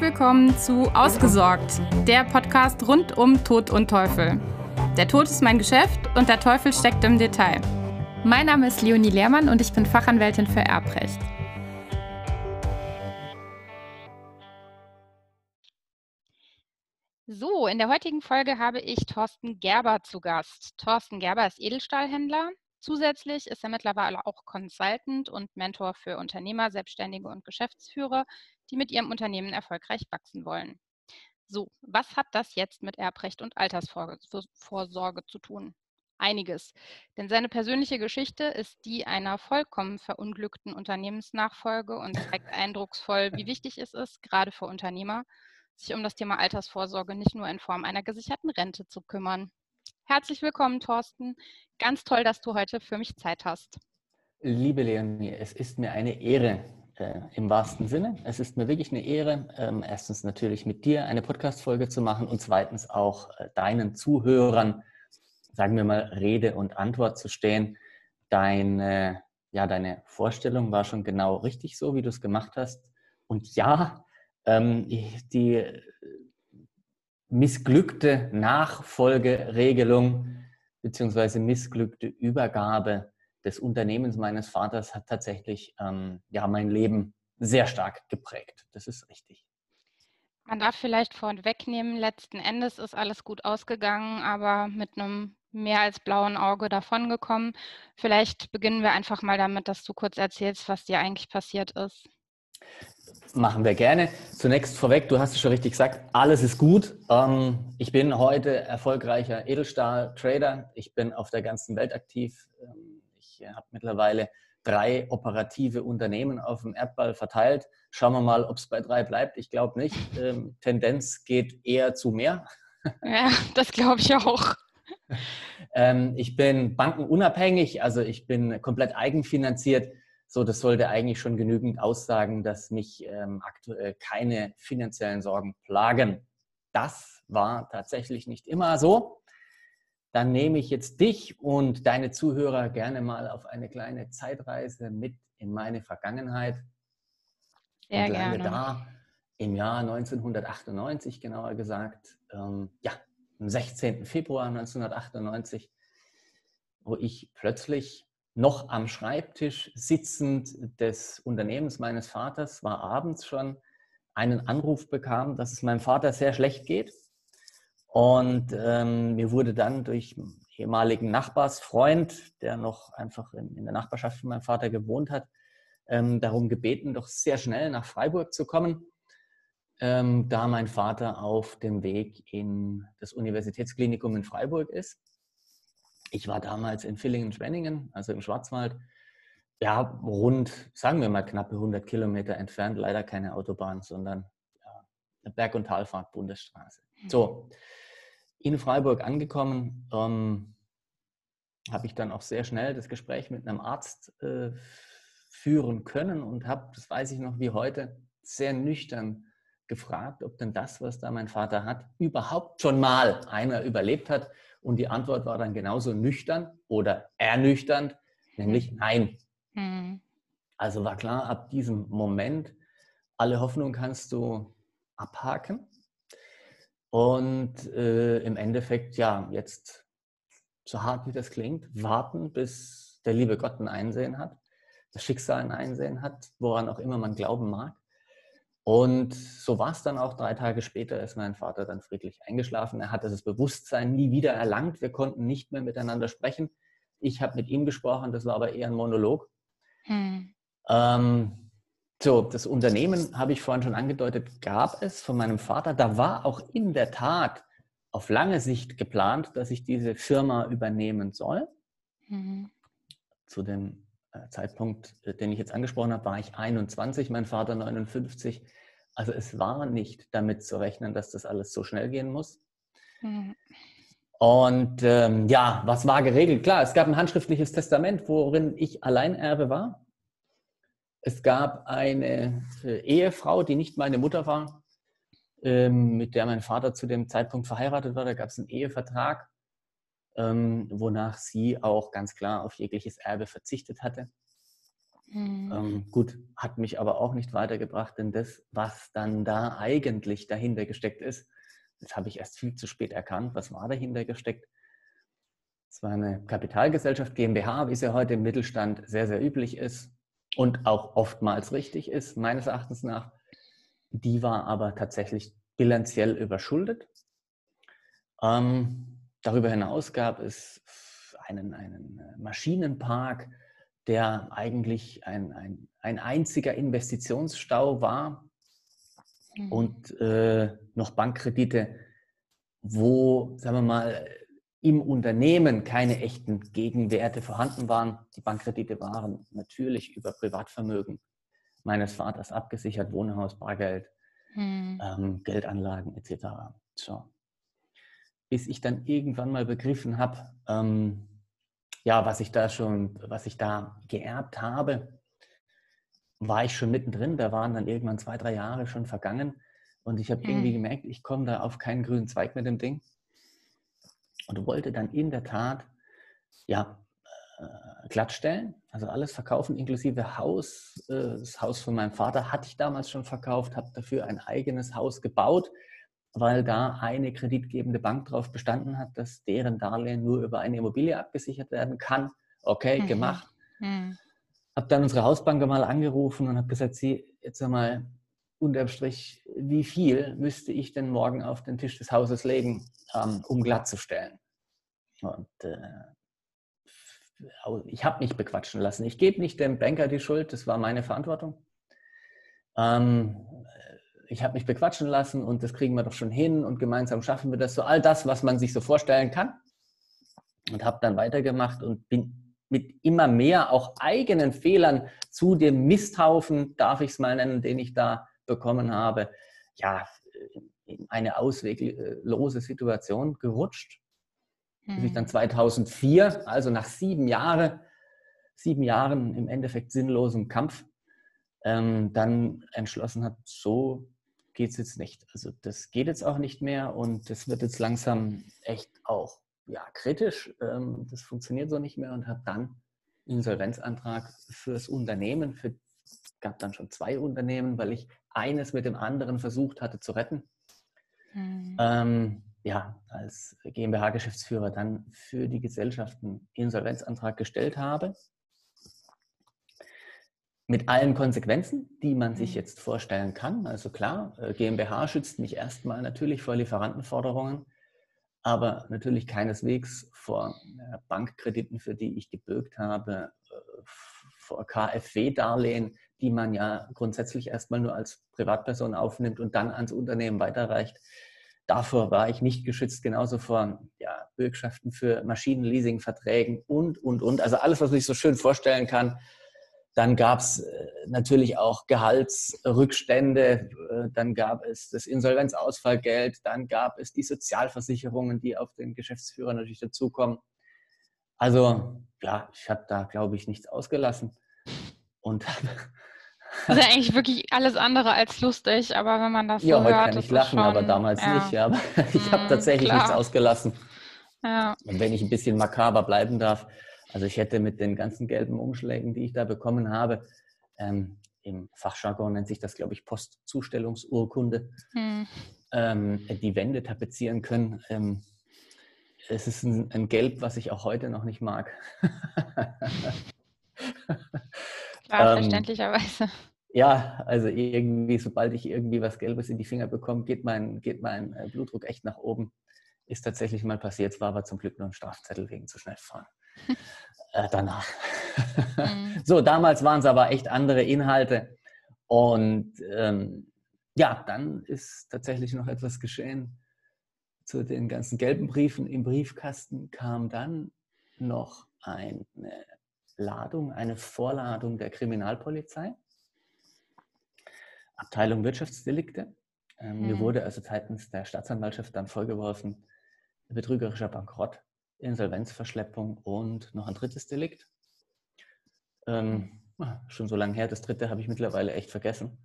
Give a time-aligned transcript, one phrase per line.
[0.00, 4.40] Willkommen zu Ausgesorgt, der Podcast rund um Tod und Teufel.
[4.96, 7.60] Der Tod ist mein Geschäft und der Teufel steckt im Detail.
[8.22, 11.18] Mein Name ist Leonie Lehrmann und ich bin Fachanwältin für Erbrecht.
[17.26, 20.74] So, in der heutigen Folge habe ich Thorsten Gerber zu Gast.
[20.78, 22.50] Thorsten Gerber ist Edelstahlhändler.
[22.88, 28.24] Zusätzlich ist er mittlerweile auch Consultant und Mentor für Unternehmer, Selbstständige und Geschäftsführer
[28.70, 30.80] die mit ihrem Unternehmen erfolgreich wachsen wollen.
[31.48, 35.74] So, was hat das jetzt mit Erbrecht und Altersvorsorge zu tun?
[36.16, 36.72] Einiges,
[37.18, 43.76] denn seine persönliche Geschichte ist die einer vollkommen verunglückten Unternehmensnachfolge und zeigt eindrucksvoll, wie wichtig
[43.76, 45.24] es ist, gerade für Unternehmer,
[45.76, 49.52] sich um das Thema Altersvorsorge nicht nur in Form einer gesicherten Rente zu kümmern.
[50.10, 51.36] Herzlich willkommen, Thorsten.
[51.78, 53.78] Ganz toll, dass du heute für mich Zeit hast.
[54.40, 58.16] Liebe Leonie, es ist mir eine Ehre, äh, im wahrsten Sinne.
[58.24, 62.26] Es ist mir wirklich eine Ehre, ähm, erstens natürlich mit dir eine Podcast-Folge zu machen
[62.26, 64.82] und zweitens auch äh, deinen Zuhörern,
[65.52, 67.76] sagen wir mal, Rede und Antwort zu stehen.
[68.30, 72.82] Deine, ja, deine Vorstellung war schon genau richtig so, wie du es gemacht hast.
[73.26, 74.06] Und ja,
[74.46, 75.82] ähm, die äh,
[77.28, 80.38] missglückte Nachfolgeregelung
[80.82, 83.12] beziehungsweise missglückte Übergabe
[83.44, 88.66] des Unternehmens meines Vaters hat tatsächlich ähm, ja, mein Leben sehr stark geprägt.
[88.72, 89.44] Das ist richtig.
[90.44, 96.00] Man darf vielleicht vorwegnehmen, letzten Endes ist alles gut ausgegangen, aber mit einem mehr als
[96.00, 97.52] blauen Auge davongekommen.
[97.96, 102.08] Vielleicht beginnen wir einfach mal damit, dass du kurz erzählst, was dir eigentlich passiert ist.
[103.34, 104.08] Machen wir gerne.
[104.32, 106.94] Zunächst vorweg, du hast es schon richtig gesagt, alles ist gut.
[107.10, 110.70] Ähm, ich bin heute erfolgreicher Edelstahl-Trader.
[110.74, 112.48] Ich bin auf der ganzen Welt aktiv.
[112.62, 114.30] Ähm, ich habe mittlerweile
[114.64, 117.68] drei operative Unternehmen auf dem Erdball verteilt.
[117.90, 119.36] Schauen wir mal, ob es bei drei bleibt.
[119.36, 119.96] Ich glaube nicht.
[120.18, 122.46] Ähm, Tendenz geht eher zu mehr.
[123.02, 124.54] Ja, das glaube ich auch.
[126.16, 129.92] ich bin bankenunabhängig, also ich bin komplett eigenfinanziert.
[130.28, 136.26] So, das sollte eigentlich schon genügend aussagen, dass mich ähm, aktuell keine finanziellen Sorgen plagen.
[136.72, 139.18] Das war tatsächlich nicht immer so
[140.12, 145.16] dann nehme ich jetzt dich und deine Zuhörer gerne mal auf eine kleine Zeitreise mit
[145.36, 146.62] in meine Vergangenheit.
[147.88, 148.38] Sehr und gerne.
[148.38, 148.86] da
[149.36, 152.92] im Jahr 1998, genauer gesagt, ähm, ja,
[153.38, 154.04] am 16.
[154.04, 155.70] Februar 1998,
[156.80, 158.07] wo ich plötzlich
[158.38, 163.56] noch am Schreibtisch sitzend des Unternehmens meines Vaters, war abends schon,
[164.14, 166.92] einen Anruf bekam, dass es meinem Vater sehr schlecht geht
[167.88, 170.16] und ähm, mir wurde dann durch
[170.56, 175.26] ehemaligen Nachbarsfreund, der noch einfach in, in der Nachbarschaft von meinem Vater gewohnt hat,
[175.88, 178.84] ähm, darum gebeten, doch sehr schnell nach Freiburg zu kommen,
[179.80, 185.00] ähm, da mein Vater auf dem Weg in das Universitätsklinikum in Freiburg ist.
[186.10, 188.76] Ich war damals in Villingen-Schwenningen, also im Schwarzwald,
[189.60, 194.24] ja, rund, sagen wir mal, knappe 100 Kilometer entfernt, leider keine Autobahn, sondern
[194.64, 194.86] ja,
[195.24, 196.80] eine Berg- und Talfahrt, Bundesstraße.
[197.08, 197.50] So,
[198.38, 200.54] in Freiburg angekommen, ähm,
[201.70, 204.52] habe ich dann auch sehr schnell das Gespräch mit einem Arzt äh,
[205.30, 209.26] führen können und habe, das weiß ich noch wie heute, sehr nüchtern
[209.66, 214.30] gefragt, ob denn das, was da mein Vater hat, überhaupt schon mal einer überlebt hat.
[214.60, 217.96] Und die Antwort war dann genauso nüchtern oder ernüchternd,
[218.36, 218.76] nämlich hm.
[218.76, 219.18] nein.
[219.54, 220.00] Mhm.
[220.56, 222.52] Also war klar, ab diesem Moment,
[223.16, 224.54] alle Hoffnung kannst du
[224.96, 225.68] abhaken.
[226.90, 229.86] Und äh, im Endeffekt, ja, jetzt,
[230.64, 234.36] so hart wie das klingt, warten, bis der liebe Gott ein Einsehen hat,
[234.92, 237.76] das Schicksal ein Einsehen hat, woran auch immer man glauben mag.
[238.68, 240.12] Und so war es dann auch.
[240.12, 242.82] Drei Tage später ist mein Vater dann friedlich eingeschlafen.
[242.82, 244.82] Er hatte das Bewusstsein nie wieder erlangt.
[244.82, 246.50] Wir konnten nicht mehr miteinander sprechen.
[247.00, 249.30] Ich habe mit ihm gesprochen, das war aber eher ein Monolog.
[249.84, 250.34] Hm.
[250.68, 251.50] Ähm,
[252.02, 255.72] so, das Unternehmen, habe ich vorhin schon angedeutet, gab es von meinem Vater.
[255.72, 257.42] Da war auch in der Tat
[257.90, 261.48] auf lange Sicht geplant, dass ich diese Firma übernehmen soll.
[262.08, 262.50] Mhm.
[263.24, 263.87] Zu dem
[264.30, 268.44] Zeitpunkt, äh, den ich jetzt angesprochen habe, war ich 21, mein Vater 59.
[268.94, 272.40] Also es war nicht damit zu rechnen, dass das alles so schnell gehen muss.
[273.00, 273.34] Mhm.
[274.18, 276.42] Und ähm, ja, was war geregelt?
[276.42, 279.86] Klar, es gab ein handschriftliches Testament, worin ich Alleinerbe war.
[281.02, 284.64] Es gab eine äh, Ehefrau, die nicht meine Mutter war,
[285.42, 288.04] ähm, mit der mein Vater zu dem Zeitpunkt verheiratet war.
[288.04, 289.28] Da gab es einen Ehevertrag,
[290.16, 294.10] ähm, wonach sie auch ganz klar auf jegliches Erbe verzichtet hatte.
[295.06, 295.52] Mhm.
[295.52, 300.66] Ähm, gut, hat mich aber auch nicht weitergebracht, denn das, was dann da eigentlich dahinter
[300.66, 301.28] gesteckt ist,
[301.80, 303.34] das habe ich erst viel zu spät erkannt.
[303.34, 304.46] Was war dahinter gesteckt?
[305.70, 309.92] Es war eine Kapitalgesellschaft GmbH, wie es ja heute im Mittelstand sehr, sehr üblich ist
[310.36, 313.12] und auch oftmals richtig ist, meines Erachtens nach.
[313.90, 316.88] Die war aber tatsächlich bilanziell überschuldet.
[318.22, 320.62] Ähm, darüber hinaus gab es
[321.26, 323.28] einen, einen Maschinenpark,
[323.86, 328.24] der eigentlich ein, ein, ein einziger Investitionsstau war
[329.36, 329.52] mhm.
[329.52, 331.74] und äh, noch Bankkredite,
[332.62, 334.08] wo, sagen wir mal,
[334.60, 337.98] im Unternehmen keine echten Gegenwerte vorhanden waren.
[338.16, 341.00] Die Bankkredite waren natürlich über Privatvermögen
[341.62, 343.88] meines Vaters abgesichert, Wohnhaus, Bargeld,
[344.34, 344.80] mhm.
[344.82, 346.26] ähm, Geldanlagen etc.
[346.74, 347.08] So.
[348.28, 351.08] Bis ich dann irgendwann mal begriffen habe, ähm,
[351.84, 355.00] ja, was ich da schon, was ich da geerbt habe,
[356.18, 357.16] war ich schon mittendrin.
[357.16, 359.40] Da waren dann irgendwann zwei, drei Jahre schon vergangen.
[359.84, 360.28] Und ich habe mhm.
[360.28, 362.82] irgendwie gemerkt, ich komme da auf keinen grünen Zweig mit dem Ding.
[364.26, 365.64] Und wollte dann in der Tat,
[366.46, 366.78] ja,
[367.38, 370.84] äh, glattstellen, also alles verkaufen, inklusive Haus.
[370.88, 374.74] Äh, das Haus von meinem Vater hatte ich damals schon verkauft, habe dafür ein eigenes
[374.74, 375.50] Haus gebaut
[376.14, 380.98] weil da eine kreditgebende Bank darauf bestanden hat, dass deren Darlehen nur über eine Immobilie
[380.98, 382.10] abgesichert werden kann.
[382.42, 382.86] Okay, mhm.
[382.86, 383.28] gemacht.
[383.60, 383.96] Mhm.
[384.56, 387.86] Habe dann unsere Hausbank mal angerufen und habe gesagt, Sie, jetzt einmal
[388.38, 392.64] unterm Strich, wie viel müsste ich denn morgen auf den Tisch des Hauses legen,
[392.94, 394.18] ähm, um glattzustellen?
[395.00, 395.56] Und äh,
[397.66, 398.84] ich habe mich bequatschen lassen.
[398.84, 401.44] Ich gebe nicht dem Banker die Schuld, das war meine Verantwortung.
[402.56, 403.16] Ähm,
[404.08, 407.30] ich habe mich bequatschen lassen und das kriegen wir doch schon hin und gemeinsam schaffen
[407.30, 407.62] wir das so.
[407.62, 409.34] All das, was man sich so vorstellen kann.
[410.50, 416.56] Und habe dann weitergemacht und bin mit immer mehr auch eigenen Fehlern zu dem Misthaufen,
[416.56, 419.10] darf ich es mal nennen, den ich da bekommen habe,
[419.56, 419.86] ja,
[420.64, 423.80] in eine ausweglose Situation gerutscht.
[424.64, 426.20] Bis ich dann 2004, hm.
[426.26, 427.60] also nach sieben Jahren,
[428.34, 430.64] sieben Jahren im Endeffekt sinnlosem Kampf,
[431.42, 433.88] ähm, dann entschlossen hat, so
[434.38, 435.04] geht es jetzt nicht.
[435.12, 439.66] Also das geht jetzt auch nicht mehr und das wird jetzt langsam echt auch ja,
[439.74, 440.32] kritisch.
[440.40, 442.54] Ähm, das funktioniert so nicht mehr und habe dann
[443.04, 445.54] Insolvenzantrag fürs Unternehmen, für,
[446.20, 450.22] gab dann schon zwei Unternehmen, weil ich eines mit dem anderen versucht hatte zu retten.
[451.14, 451.56] Mhm.
[451.58, 457.96] Ähm, ja, als GmbH-Geschäftsführer dann für die Gesellschaften Insolvenzantrag gestellt habe
[460.48, 462.36] mit allen Konsequenzen, die man sich mhm.
[462.36, 463.46] jetzt vorstellen kann.
[463.46, 467.44] Also klar, äh, GmbH schützt mich erstmal natürlich vor Lieferantenforderungen,
[468.22, 473.34] aber natürlich keineswegs vor äh, Bankkrediten, für die ich gebürgt habe, äh,
[474.16, 480.18] vor KfW-Darlehen, die man ja grundsätzlich erstmal nur als Privatperson aufnimmt und dann ans Unternehmen
[480.18, 480.78] weiterreicht.
[481.46, 487.20] Davor war ich nicht geschützt, genauso vor ja, Bürgschaften für Maschinenleasingverträgen und, und, und.
[487.20, 488.98] Also alles, was man sich so schön vorstellen kann,
[489.78, 496.80] dann gab es äh, natürlich auch Gehaltsrückstände, äh, dann gab es das Insolvenzausfallgeld, dann gab
[496.80, 500.18] es die Sozialversicherungen, die auf den Geschäftsführer natürlich dazukommen.
[501.16, 504.16] Also ja, ich habe da, glaube ich, nichts ausgelassen.
[505.00, 505.24] Und
[506.48, 509.88] also eigentlich wirklich alles andere als lustig, aber wenn man das ja, so heute hört,
[509.90, 511.14] kann ich lachen, schon, aber damals ja.
[511.14, 511.30] nicht.
[511.30, 511.44] Ja.
[511.44, 511.60] Aber
[511.94, 512.78] ich habe mhm, tatsächlich klar.
[512.78, 513.52] nichts ausgelassen.
[514.24, 514.56] Ja.
[514.64, 516.48] Und wenn ich ein bisschen makaber bleiben darf,
[516.92, 520.06] also ich hätte mit den ganzen gelben Umschlägen, die ich da bekommen habe,
[520.58, 525.06] ähm, im Fachjargon nennt sich das, glaube ich, Postzustellungsurkunde, hm.
[525.52, 527.62] ähm, die Wände tapezieren können.
[527.68, 528.02] Ähm,
[529.08, 531.52] es ist ein, ein, Gelb, was ich auch heute noch nicht mag.
[534.86, 536.10] Klar, ähm, verständlicherweise.
[536.50, 540.80] Ja, also irgendwie, sobald ich irgendwie was Gelbes in die Finger bekomme, geht mein, geht
[540.82, 542.32] mein äh, Blutdruck echt nach oben.
[542.86, 545.76] Ist tatsächlich mal passiert, es war aber zum Glück nur ein Strafzettel wegen zu schnell
[545.76, 546.06] fahren
[547.12, 547.66] äh, danach.
[548.56, 549.00] Mhm.
[549.04, 551.36] so, damals waren es aber echt andere Inhalte.
[551.86, 553.32] Und ähm,
[553.74, 556.38] ja, dann ist tatsächlich noch etwas geschehen.
[557.24, 560.50] Zu den ganzen gelben Briefen im Briefkasten kam dann
[560.96, 562.04] noch eine
[562.96, 565.74] Ladung, eine Vorladung der Kriminalpolizei,
[567.76, 569.14] Abteilung Wirtschaftsdelikte.
[569.60, 569.86] Ähm, mhm.
[569.86, 572.66] Mir wurde also seitens der Staatsanwaltschaft dann vorgeworfen,
[573.28, 574.40] betrügerischer Bankrott
[574.78, 577.48] Insolvenzverschleppung und noch ein drittes Delikt.
[578.86, 579.40] Ähm,
[579.88, 582.18] schon so lange her, das dritte habe ich mittlerweile echt vergessen.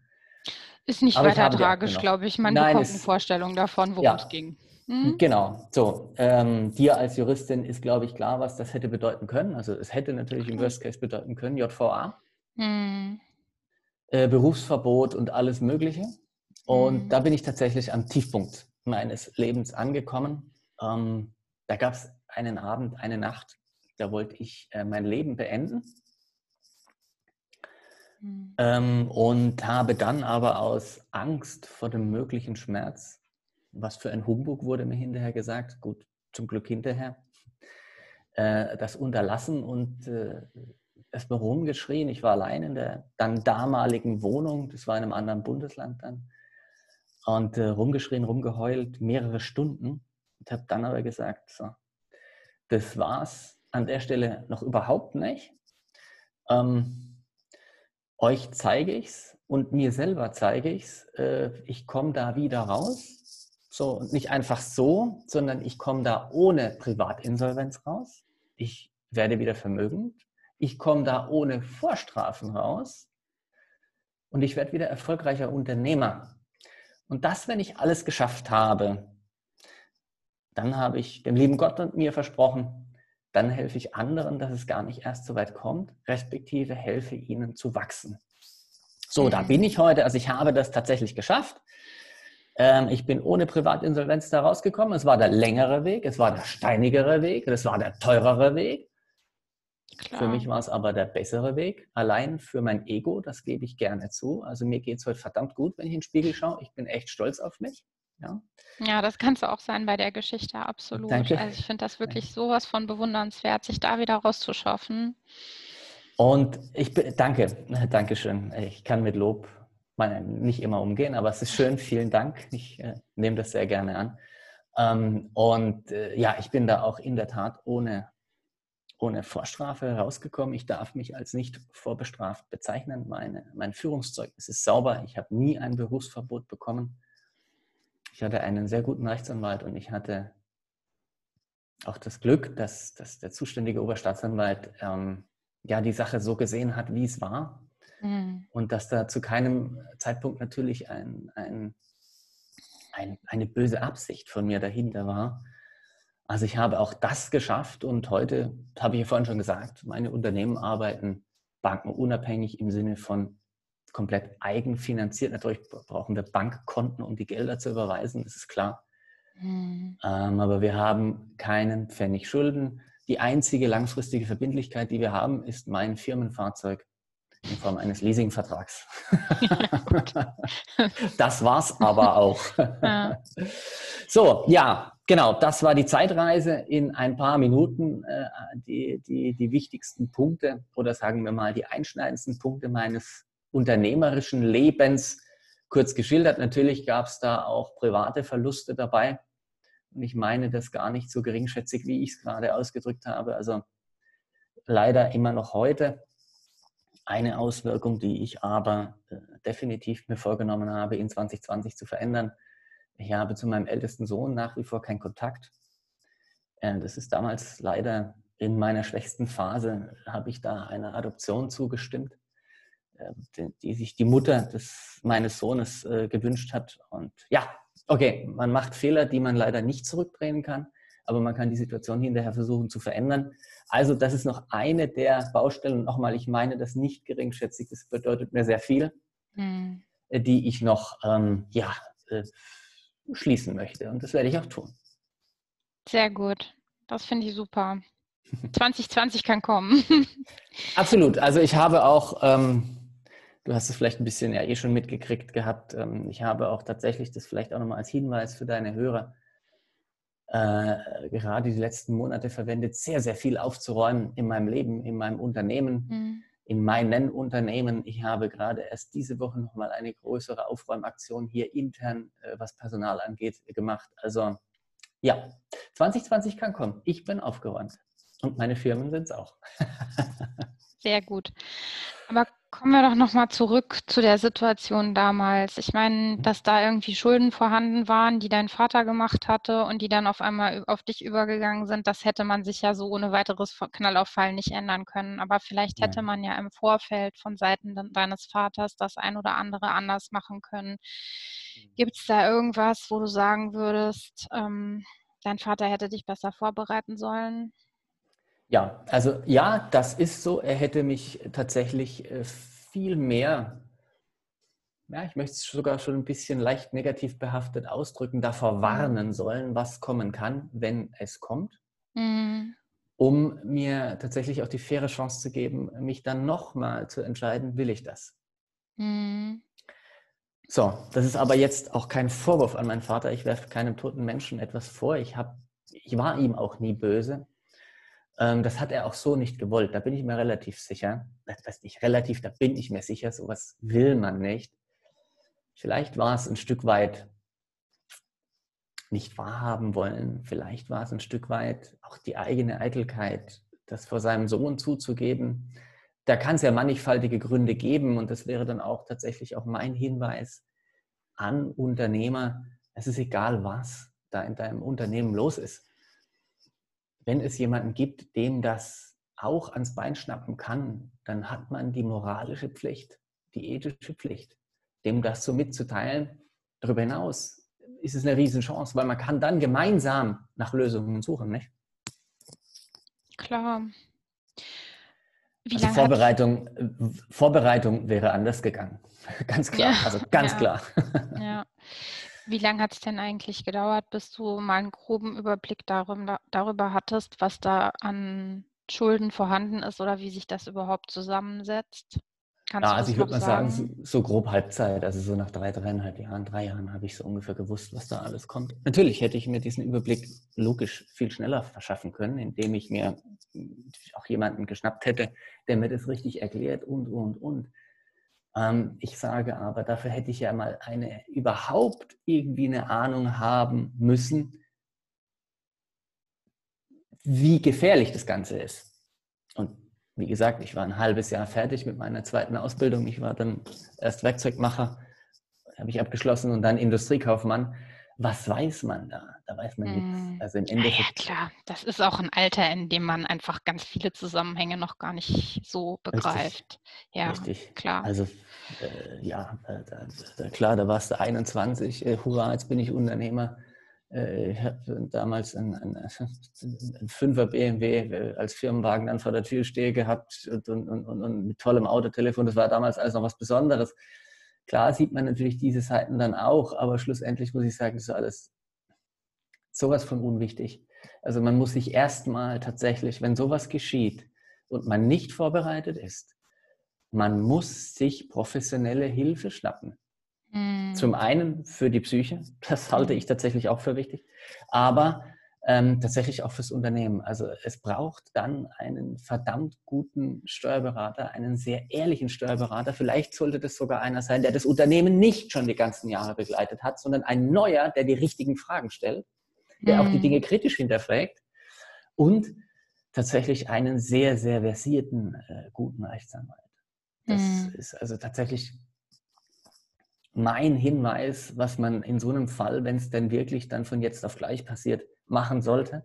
[0.85, 2.37] Ist nicht Aber weiter tragisch, glaube ich.
[2.37, 4.57] Man Nein, bekommt eine Vorstellung davon, worum ja, es ging.
[4.87, 5.17] Hm?
[5.17, 5.67] Genau.
[5.71, 9.55] So, ähm, dir als Juristin ist, glaube ich, klar, was das hätte bedeuten können.
[9.55, 12.19] Also es hätte natürlich im Worst Case bedeuten können, JVA.
[12.55, 13.21] mhm.
[14.07, 16.03] äh, Berufsverbot und alles Mögliche.
[16.65, 17.09] Und mhm.
[17.09, 20.53] da bin ich tatsächlich am Tiefpunkt meines Lebens angekommen.
[20.81, 21.33] Ähm,
[21.67, 23.57] da gab es einen Abend, eine Nacht,
[23.97, 25.83] da wollte ich äh, mein Leben beenden.
[28.21, 28.55] Mhm.
[28.57, 33.21] Ähm, und habe dann aber aus Angst vor dem möglichen Schmerz,
[33.71, 37.17] was für ein Humbug wurde mir hinterher gesagt, gut, zum Glück hinterher,
[38.33, 40.41] äh, das unterlassen und äh,
[41.11, 42.09] erstmal rumgeschrien.
[42.09, 46.29] Ich war allein in der dann damaligen Wohnung, das war in einem anderen Bundesland dann,
[47.25, 50.03] und äh, rumgeschrien, rumgeheult, mehrere Stunden.
[50.39, 51.69] Und habe dann aber gesagt, so,
[52.73, 55.53] das war's an der Stelle noch überhaupt nicht.
[56.49, 57.23] Ähm,
[58.17, 61.05] euch zeige ich's und mir selber zeige ich's.
[61.15, 63.49] Äh, ich komme da wieder raus.
[63.69, 68.23] So, nicht einfach so, sondern ich komme da ohne Privatinsolvenz raus.
[68.55, 70.15] Ich werde wieder vermögend.
[70.57, 73.07] Ich komme da ohne Vorstrafen raus.
[74.29, 76.35] Und ich werde wieder erfolgreicher Unternehmer.
[77.07, 79.12] Und das, wenn ich alles geschafft habe,
[80.57, 82.93] dann habe ich dem lieben Gott und mir versprochen,
[83.31, 87.55] dann helfe ich anderen, dass es gar nicht erst so weit kommt, respektive helfe ihnen
[87.55, 88.19] zu wachsen.
[89.09, 89.47] So, da mhm.
[89.47, 90.03] bin ich heute.
[90.03, 91.59] Also ich habe das tatsächlich geschafft.
[92.55, 94.93] Ähm, ich bin ohne Privatinsolvenz da rausgekommen.
[94.93, 98.89] Es war der längere Weg, es war der steinigere Weg, es war der teurere Weg.
[99.97, 100.21] Klar.
[100.21, 101.87] Für mich war es aber der bessere Weg.
[101.93, 104.43] Allein für mein Ego, das gebe ich gerne zu.
[104.43, 106.59] Also mir geht es heute verdammt gut, wenn ich in den Spiegel schaue.
[106.61, 107.83] Ich bin echt stolz auf mich.
[108.19, 108.41] Ja,
[108.79, 111.11] ja das kannst du auch sein bei der Geschichte, absolut.
[111.11, 111.39] Danke.
[111.39, 112.33] Also ich finde das wirklich Danke.
[112.33, 115.15] sowas von bewundernswert, sich da wieder rauszuschaffen.
[116.17, 117.47] Und ich bin, danke,
[117.89, 118.53] Dankeschön.
[118.53, 119.47] Ich kann mit Lob
[119.97, 121.77] nicht immer umgehen, aber es ist schön.
[121.77, 122.47] Vielen Dank.
[122.51, 124.17] Ich äh, nehme das sehr gerne an.
[124.77, 128.09] Ähm, und äh, ja, ich bin da auch in der Tat ohne,
[128.97, 130.55] ohne Vorstrafe rausgekommen.
[130.55, 133.07] Ich darf mich als nicht vorbestraft bezeichnen.
[133.07, 135.03] Meine, mein Führungszeugnis ist sauber.
[135.05, 136.97] Ich habe nie ein Berufsverbot bekommen.
[138.13, 140.31] Ich hatte einen sehr guten Rechtsanwalt und ich hatte
[141.83, 145.23] auch das Glück, dass, dass der zuständige Oberstaatsanwalt ähm,
[145.63, 147.63] ja die Sache so gesehen hat, wie es war.
[148.01, 148.45] Mhm.
[148.51, 151.73] Und dass da zu keinem Zeitpunkt natürlich ein, ein,
[152.91, 155.43] ein, eine böse Absicht von mir dahinter war.
[156.27, 160.11] Also ich habe auch das geschafft und heute, habe ich ja vorhin schon gesagt, meine
[160.11, 161.25] Unternehmen arbeiten
[161.63, 163.39] bankenunabhängig im Sinne von
[163.93, 165.31] komplett eigenfinanziert.
[165.31, 168.83] Natürlich brauchen wir Bankkonten, um die Gelder zu überweisen, das ist klar.
[169.39, 169.97] Mhm.
[170.03, 172.81] Ähm, aber wir haben keinen Pfennig Schulden.
[173.07, 176.85] Die einzige langfristige Verbindlichkeit, die wir haben, ist mein Firmenfahrzeug
[177.43, 178.87] in Form eines Leasingvertrags.
[179.41, 180.35] Ja,
[181.17, 182.39] das war's aber auch.
[182.57, 183.21] Ja.
[184.07, 188.05] So, ja, genau, das war die Zeitreise in ein paar Minuten.
[188.05, 194.41] Äh, die, die, die wichtigsten Punkte oder sagen wir mal die einschneidendsten Punkte meines unternehmerischen
[194.41, 195.21] Lebens
[195.69, 196.39] kurz geschildert.
[196.39, 199.19] Natürlich gab es da auch private Verluste dabei.
[199.91, 203.35] Und ich meine das gar nicht so geringschätzig, wie ich es gerade ausgedrückt habe.
[203.35, 203.61] Also
[204.65, 206.03] leider immer noch heute.
[207.05, 212.31] Eine Auswirkung, die ich aber äh, definitiv mir vorgenommen habe, in 2020 zu verändern.
[212.97, 215.51] Ich habe zu meinem ältesten Sohn nach wie vor keinen Kontakt.
[216.61, 222.17] Äh, das ist damals leider in meiner schwächsten Phase, habe ich da einer Adoption zugestimmt.
[223.03, 226.79] Äh, die, die sich die Mutter des, meines Sohnes äh, gewünscht hat.
[226.89, 227.47] Und ja,
[227.87, 230.67] okay, man macht Fehler, die man leider nicht zurückdrehen kann,
[231.05, 233.31] aber man kann die Situation hinterher versuchen zu verändern.
[233.67, 235.79] Also das ist noch eine der Baustellen.
[235.79, 238.93] Und nochmal, ich meine das nicht geringschätzig, das bedeutet mir sehr viel,
[239.33, 239.83] mhm.
[240.11, 241.73] die ich noch ähm, ja,
[242.07, 242.23] äh,
[243.11, 243.89] schließen möchte.
[243.89, 244.73] Und das werde ich auch tun.
[245.89, 246.55] Sehr gut.
[246.87, 247.81] Das finde ich super.
[248.53, 249.83] 2020 kann kommen.
[250.75, 251.17] Absolut.
[251.17, 252.82] Also ich habe auch ähm,
[253.43, 255.73] Du hast es vielleicht ein bisschen ja eh schon mitgekriegt gehabt.
[255.73, 259.13] Ähm, ich habe auch tatsächlich das vielleicht auch nochmal als Hinweis für deine Hörer
[260.33, 265.19] äh, gerade die letzten Monate verwendet, sehr, sehr viel aufzuräumen in meinem Leben, in meinem
[265.19, 266.23] Unternehmen, mhm.
[266.45, 267.83] in meinen Unternehmen.
[267.85, 272.99] Ich habe gerade erst diese Woche nochmal eine größere Aufräumaktion hier intern, äh, was Personal
[273.01, 273.89] angeht, gemacht.
[273.97, 274.37] Also
[275.01, 275.29] ja,
[275.75, 276.81] 2020 kann kommen.
[276.83, 277.77] Ich bin aufgeräumt.
[278.23, 279.35] Und meine Firmen sind es auch.
[280.79, 281.31] Sehr gut.
[282.07, 285.57] Aber kommen wir doch nochmal zurück zu der Situation damals.
[285.57, 289.89] Ich meine, dass da irgendwie Schulden vorhanden waren, die dein Vater gemacht hatte und die
[289.89, 293.57] dann auf einmal auf dich übergegangen sind, das hätte man sich ja so ohne weiteres
[293.71, 295.19] Knallauffallen nicht ändern können.
[295.19, 299.71] Aber vielleicht hätte man ja im Vorfeld von Seiten deines Vaters das ein oder andere
[299.71, 300.77] anders machen können.
[301.55, 301.75] Mhm.
[301.75, 304.83] Gibt es da irgendwas, wo du sagen würdest, ähm,
[305.23, 307.51] dein Vater hätte dich besser vorbereiten sollen?
[308.53, 310.39] Ja, also ja, das ist so.
[310.39, 313.63] Er hätte mich tatsächlich äh, viel mehr,
[314.89, 319.55] ja, ich möchte es sogar schon ein bisschen leicht negativ behaftet ausdrücken, davor warnen sollen,
[319.55, 321.59] was kommen kann, wenn es kommt,
[321.95, 322.53] mhm.
[322.95, 327.71] um mir tatsächlich auch die faire Chance zu geben, mich dann nochmal zu entscheiden, will
[327.71, 328.15] ich das?
[328.75, 329.41] Mhm.
[330.47, 333.11] So, das ist aber jetzt auch kein Vorwurf an meinen Vater.
[333.13, 334.97] Ich werfe keinem toten Menschen etwas vor.
[334.97, 335.39] Ich, hab,
[335.71, 337.25] ich war ihm auch nie böse.
[338.17, 339.73] Ähm, das hat er auch so nicht gewollt.
[339.73, 341.07] Da bin ich mir relativ sicher.
[341.25, 343.11] Das heißt nicht relativ, da bin ich mir sicher.
[343.11, 344.53] Sowas will man nicht.
[345.55, 347.07] Vielleicht war es ein Stück weit
[348.89, 350.23] nicht wahrhaben wollen.
[350.23, 355.51] Vielleicht war es ein Stück weit auch die eigene Eitelkeit, das vor seinem Sohn zuzugeben.
[356.05, 359.73] Da kann es ja mannigfaltige Gründe geben und das wäre dann auch tatsächlich auch mein
[359.73, 360.45] Hinweis
[361.15, 362.45] an Unternehmer.
[362.73, 365.72] Es ist egal, was da in deinem Unternehmen los ist
[367.05, 371.83] wenn es jemanden gibt, dem das auch ans Bein schnappen kann, dann hat man die
[371.83, 372.99] moralische Pflicht,
[373.35, 374.37] die ethische Pflicht,
[374.85, 376.21] dem das so mitzuteilen.
[376.59, 377.41] Darüber hinaus
[377.81, 381.49] ist es eine Riesenchance, weil man kann dann gemeinsam nach Lösungen suchen, nicht?
[383.17, 383.61] Klar.
[385.45, 386.49] Wie also Vorbereitung,
[387.09, 388.79] Vorbereitung wäre anders gegangen.
[389.27, 389.73] Ganz klar.
[389.73, 390.37] Ja, also ganz ja.
[390.37, 390.61] klar.
[391.19, 391.45] Ja.
[392.25, 396.73] Wie lange hat es denn eigentlich gedauert, bis du mal einen groben Überblick darüber, darüber
[396.73, 401.99] hattest, was da an Schulden vorhanden ist oder wie sich das überhaupt zusammensetzt?
[402.49, 405.31] Kannst ja, also ich würde mal sagen, sagen so, so, grob Halbzeit, also so nach
[405.31, 408.55] drei, dreieinhalb Jahren, drei Jahren habe ich so ungefähr gewusst, was da alles kommt.
[408.65, 412.97] Natürlich hätte ich mir diesen Überblick logisch viel schneller verschaffen können, indem ich mir
[413.93, 415.13] auch jemanden geschnappt hätte,
[415.47, 417.47] der mir das richtig erklärt und, und, und.
[418.35, 423.73] Ähm, ich sage aber, dafür hätte ich ja mal eine überhaupt irgendwie eine Ahnung haben
[423.77, 424.43] müssen,
[427.03, 428.81] wie gefährlich das Ganze ist.
[429.35, 429.57] Und
[429.95, 432.87] wie gesagt, ich war ein halbes Jahr fertig mit meiner zweiten Ausbildung.
[432.87, 433.41] Ich war dann
[433.77, 434.79] erst Werkzeugmacher,
[435.57, 437.55] habe ich abgeschlossen und dann Industriekaufmann
[437.97, 439.15] was weiß man da?
[439.25, 439.99] Da weiß man nichts.
[439.99, 440.17] Hm.
[440.21, 440.99] Also im Endeffekt.
[440.99, 444.77] Ja, klar, das ist auch ein Alter, in dem man einfach ganz viele Zusammenhänge noch
[444.77, 446.59] gar nicht so begreift.
[446.59, 446.59] Richtig.
[446.91, 447.55] Ja, Richtig.
[447.55, 447.83] klar.
[447.83, 448.07] Also
[448.61, 452.71] äh, ja, äh, da, da, klar, da warst du 21, äh, hurra, jetzt bin ich
[452.71, 453.37] Unternehmer.
[453.91, 459.23] Äh, ich habe damals einen, einen, einen 5er BMW äh, als Firmenwagen dann vor der
[459.23, 462.25] Tür stehe gehabt und, und, und, und mit tollem Autotelefon.
[462.25, 463.75] Das war damals alles noch was Besonderes.
[464.47, 467.89] Klar sieht man natürlich diese Seiten dann auch, aber schlussendlich muss ich sagen, das ist
[467.89, 468.31] alles
[469.51, 470.65] sowas von unwichtig.
[471.01, 474.09] Also man muss sich erstmal tatsächlich, wenn sowas geschieht
[474.49, 476.15] und man nicht vorbereitet ist,
[476.91, 479.77] man muss sich professionelle Hilfe schnappen.
[480.31, 480.75] Mhm.
[480.75, 484.05] Zum einen für die Psyche, das halte ich tatsächlich auch für wichtig,
[484.49, 485.05] aber
[485.45, 487.01] ähm, tatsächlich auch fürs Unternehmen.
[487.01, 492.73] Also es braucht dann einen verdammt guten Steuerberater, einen sehr ehrlichen Steuerberater.
[492.73, 496.63] Vielleicht sollte das sogar einer sein, der das Unternehmen nicht schon die ganzen Jahre begleitet
[496.63, 499.05] hat, sondern ein neuer, der die richtigen Fragen stellt,
[499.61, 499.81] der mhm.
[499.81, 500.23] auch die Dinge mhm.
[500.23, 501.19] kritisch hinterfragt
[501.95, 502.27] und
[502.93, 506.39] tatsächlich einen sehr, sehr versierten, äh, guten Rechtsanwalt.
[507.05, 507.55] Das mhm.
[507.57, 508.53] ist also tatsächlich
[510.13, 514.05] mein Hinweis, was man in so einem Fall, wenn es denn wirklich dann von jetzt
[514.05, 515.83] auf gleich passiert, machen sollte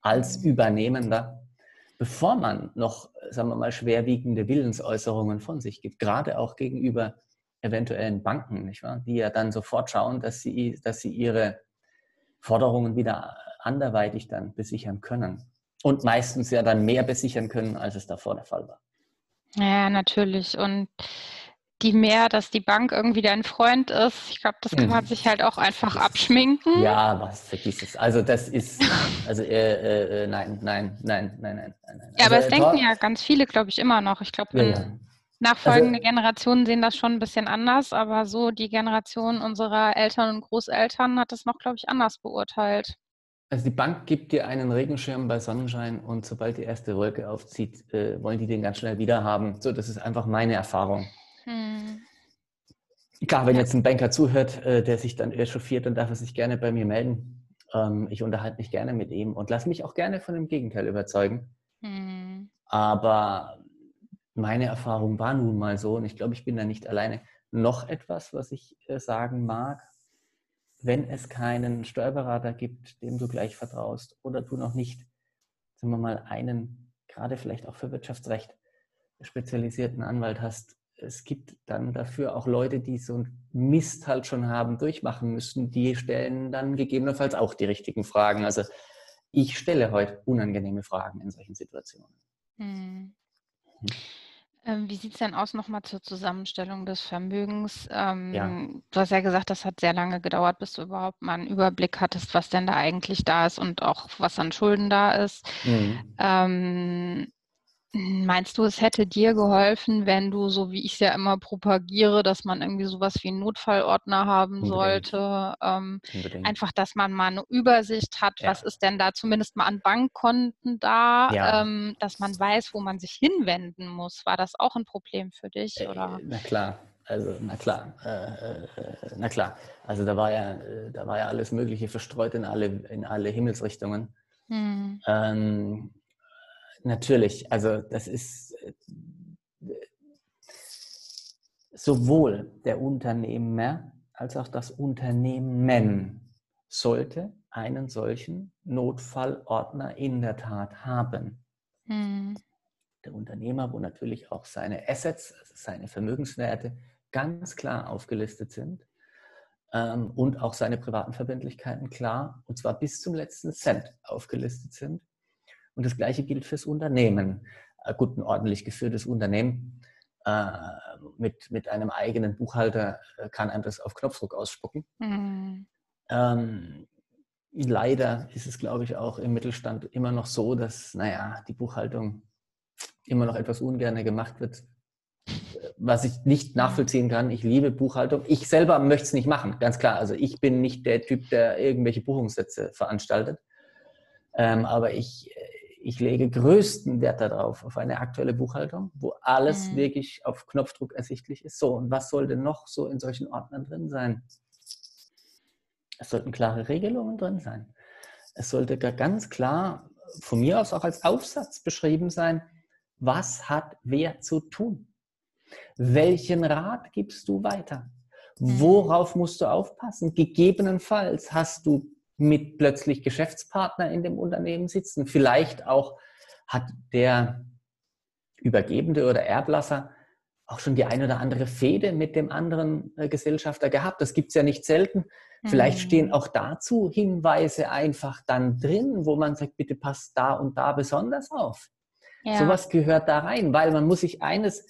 [0.00, 0.50] als mhm.
[0.50, 1.42] Übernehmender,
[1.98, 7.14] bevor man noch, sagen wir mal, schwerwiegende Willensäußerungen von sich gibt, gerade auch gegenüber
[7.60, 9.00] eventuellen Banken, nicht wahr?
[9.06, 11.60] die ja dann sofort schauen, dass sie, dass sie ihre
[12.40, 15.42] Forderungen wieder anderweitig dann besichern können.
[15.82, 18.80] Und meistens ja dann mehr besichern können, als es davor der Fall war.
[19.56, 20.58] Ja, natürlich.
[20.58, 20.88] Und
[21.84, 24.30] die mehr, dass die Bank irgendwie dein Freund ist.
[24.30, 25.08] Ich glaube, das kann man mhm.
[25.08, 26.82] sich halt auch einfach abschminken.
[26.82, 27.94] Ja, was vergiss es.
[27.94, 28.82] Also das ist,
[29.28, 32.14] also äh, äh, äh nein, nein, nein, nein, nein, nein.
[32.16, 34.22] Ja, also, aber es denken ja ganz viele, glaube ich, immer noch.
[34.22, 34.86] Ich glaube, ja, ja.
[35.40, 40.36] nachfolgende also, Generationen sehen das schon ein bisschen anders, aber so die Generation unserer Eltern
[40.36, 42.94] und Großeltern hat das noch, glaube ich, anders beurteilt.
[43.50, 47.84] Also die Bank gibt dir einen Regenschirm bei Sonnenschein und sobald die erste Wolke aufzieht,
[47.92, 49.60] äh, wollen die den ganz schnell wieder haben.
[49.60, 51.06] So, das ist einfach meine Erfahrung.
[51.44, 52.02] Hm.
[53.26, 56.34] Klar, wenn jetzt ein Banker zuhört, äh, der sich dann echauffiert, dann darf er sich
[56.34, 57.46] gerne bei mir melden.
[57.72, 60.86] Ähm, ich unterhalte mich gerne mit ihm und lasse mich auch gerne von dem Gegenteil
[60.86, 61.54] überzeugen.
[61.80, 62.50] Hm.
[62.66, 63.58] Aber
[64.34, 67.22] meine Erfahrung war nun mal so, und ich glaube, ich bin da nicht alleine.
[67.50, 69.80] Noch etwas, was ich äh, sagen mag,
[70.82, 75.06] wenn es keinen Steuerberater gibt, dem du gleich vertraust, oder du noch nicht,
[75.76, 78.54] sagen wir mal, einen, gerade vielleicht auch für Wirtschaftsrecht,
[79.20, 84.48] spezialisierten Anwalt hast, es gibt dann dafür auch Leute, die so einen Mist halt schon
[84.48, 88.44] haben durchmachen müssen, die stellen dann gegebenenfalls auch die richtigen Fragen.
[88.44, 88.62] Also
[89.30, 92.14] ich stelle heute unangenehme Fragen in solchen Situationen.
[92.58, 93.14] Hm.
[93.80, 93.86] Hm.
[94.66, 97.86] Ähm, wie sieht es denn aus nochmal zur Zusammenstellung des Vermögens?
[97.90, 98.48] Ähm, ja.
[98.90, 102.00] Du hast ja gesagt, das hat sehr lange gedauert, bis du überhaupt mal einen Überblick
[102.00, 105.46] hattest, was denn da eigentlich da ist und auch was an Schulden da ist.
[105.64, 106.14] Mhm.
[106.18, 107.32] Ähm,
[107.96, 112.24] Meinst du, es hätte dir geholfen, wenn du, so wie ich es ja immer propagiere,
[112.24, 115.06] dass man irgendwie sowas wie einen Notfallordner haben Unbedingt.
[115.06, 115.54] sollte?
[115.62, 116.00] Ähm,
[116.42, 118.50] einfach, dass man mal eine Übersicht hat, ja.
[118.50, 121.62] was ist denn da zumindest mal an Bankkonten da, ja.
[121.62, 124.22] ähm, dass man weiß, wo man sich hinwenden muss.
[124.26, 125.76] War das auch ein Problem für dich?
[125.78, 126.78] Äh, na klar.
[127.06, 129.56] Also, na klar, äh, äh, na klar.
[129.86, 133.28] Also da war ja, äh, da war ja alles Mögliche verstreut in alle, in alle
[133.28, 134.14] Himmelsrichtungen.
[134.48, 135.00] Hm.
[135.06, 135.94] Ähm,
[136.84, 138.74] Natürlich, also das ist äh,
[141.72, 146.20] sowohl der Unternehmer als auch das Unternehmen
[146.68, 151.42] sollte einen solchen Notfallordner in der Tat haben.
[151.86, 152.36] Hm.
[153.04, 156.76] Der Unternehmer, wo natürlich auch seine Assets, also seine Vermögenswerte
[157.12, 158.86] ganz klar aufgelistet sind
[159.72, 165.00] ähm, und auch seine privaten Verbindlichkeiten klar, und zwar bis zum letzten Cent aufgelistet sind
[165.74, 167.46] und das Gleiche gilt fürs Unternehmen.
[167.78, 169.80] Ein gut, ein ordentlich geführtes Unternehmen
[170.24, 170.46] äh,
[171.18, 174.84] mit, mit einem eigenen Buchhalter äh, kann einem das auf Knopfdruck ausspucken.
[174.98, 175.66] Mhm.
[176.08, 176.86] Ähm,
[177.52, 182.22] leider ist es, glaube ich, auch im Mittelstand immer noch so, dass, naja, die Buchhaltung
[183.04, 184.64] immer noch etwas ungern gemacht wird,
[185.76, 187.30] was ich nicht nachvollziehen kann.
[187.30, 188.22] Ich liebe Buchhaltung.
[188.26, 189.96] Ich selber möchte es nicht machen, ganz klar.
[189.96, 193.38] Also ich bin nicht der Typ, der irgendwelche Buchungssätze veranstaltet.
[194.36, 195.30] Ähm, aber ich,
[195.84, 199.76] ich lege größten Wert darauf, auf eine aktuelle Buchhaltung, wo alles mhm.
[199.76, 201.58] wirklich auf Knopfdruck ersichtlich ist.
[201.58, 204.22] So, und was sollte noch so in solchen Ordnern drin sein?
[205.98, 207.74] Es sollten klare Regelungen drin sein.
[208.34, 212.42] Es sollte ganz klar, von mir aus auch als Aufsatz beschrieben sein,
[212.98, 214.88] was hat wer zu tun?
[215.76, 217.90] Welchen Rat gibst du weiter?
[218.38, 218.60] Mhm.
[218.60, 220.14] Worauf musst du aufpassen?
[220.14, 225.06] Gegebenenfalls hast du mit plötzlich Geschäftspartner in dem Unternehmen sitzen.
[225.06, 225.98] Vielleicht auch
[226.46, 227.44] hat der
[228.36, 229.90] Übergebende oder Erblasser
[230.46, 234.00] auch schon die ein oder andere Fehde mit dem anderen äh, Gesellschafter gehabt.
[234.00, 235.06] Das gibt es ja nicht selten.
[235.46, 235.82] Vielleicht mhm.
[235.82, 240.72] stehen auch dazu Hinweise einfach dann drin, wo man sagt, bitte passt da und da
[240.72, 241.70] besonders auf.
[242.24, 242.38] Ja.
[242.38, 244.66] Sowas gehört da rein, weil man muss sich eines,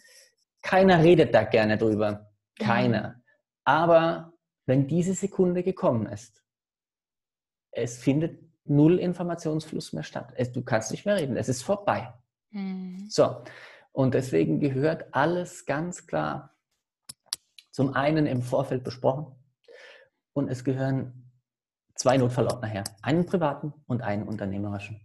[0.62, 2.30] keiner redet da gerne drüber.
[2.58, 3.08] Keiner.
[3.08, 3.22] Mhm.
[3.64, 4.32] Aber
[4.66, 6.43] wenn diese Sekunde gekommen ist,
[7.74, 10.32] es findet null Informationsfluss mehr statt.
[10.36, 12.12] Es, du kannst nicht mehr reden, es ist vorbei.
[12.50, 13.06] Mhm.
[13.08, 13.42] So,
[13.92, 16.56] und deswegen gehört alles ganz klar
[17.70, 19.34] zum einen im Vorfeld besprochen
[20.32, 21.30] und es gehören
[21.94, 25.00] zwei Notfallordner her, einen privaten und einen unternehmerischen.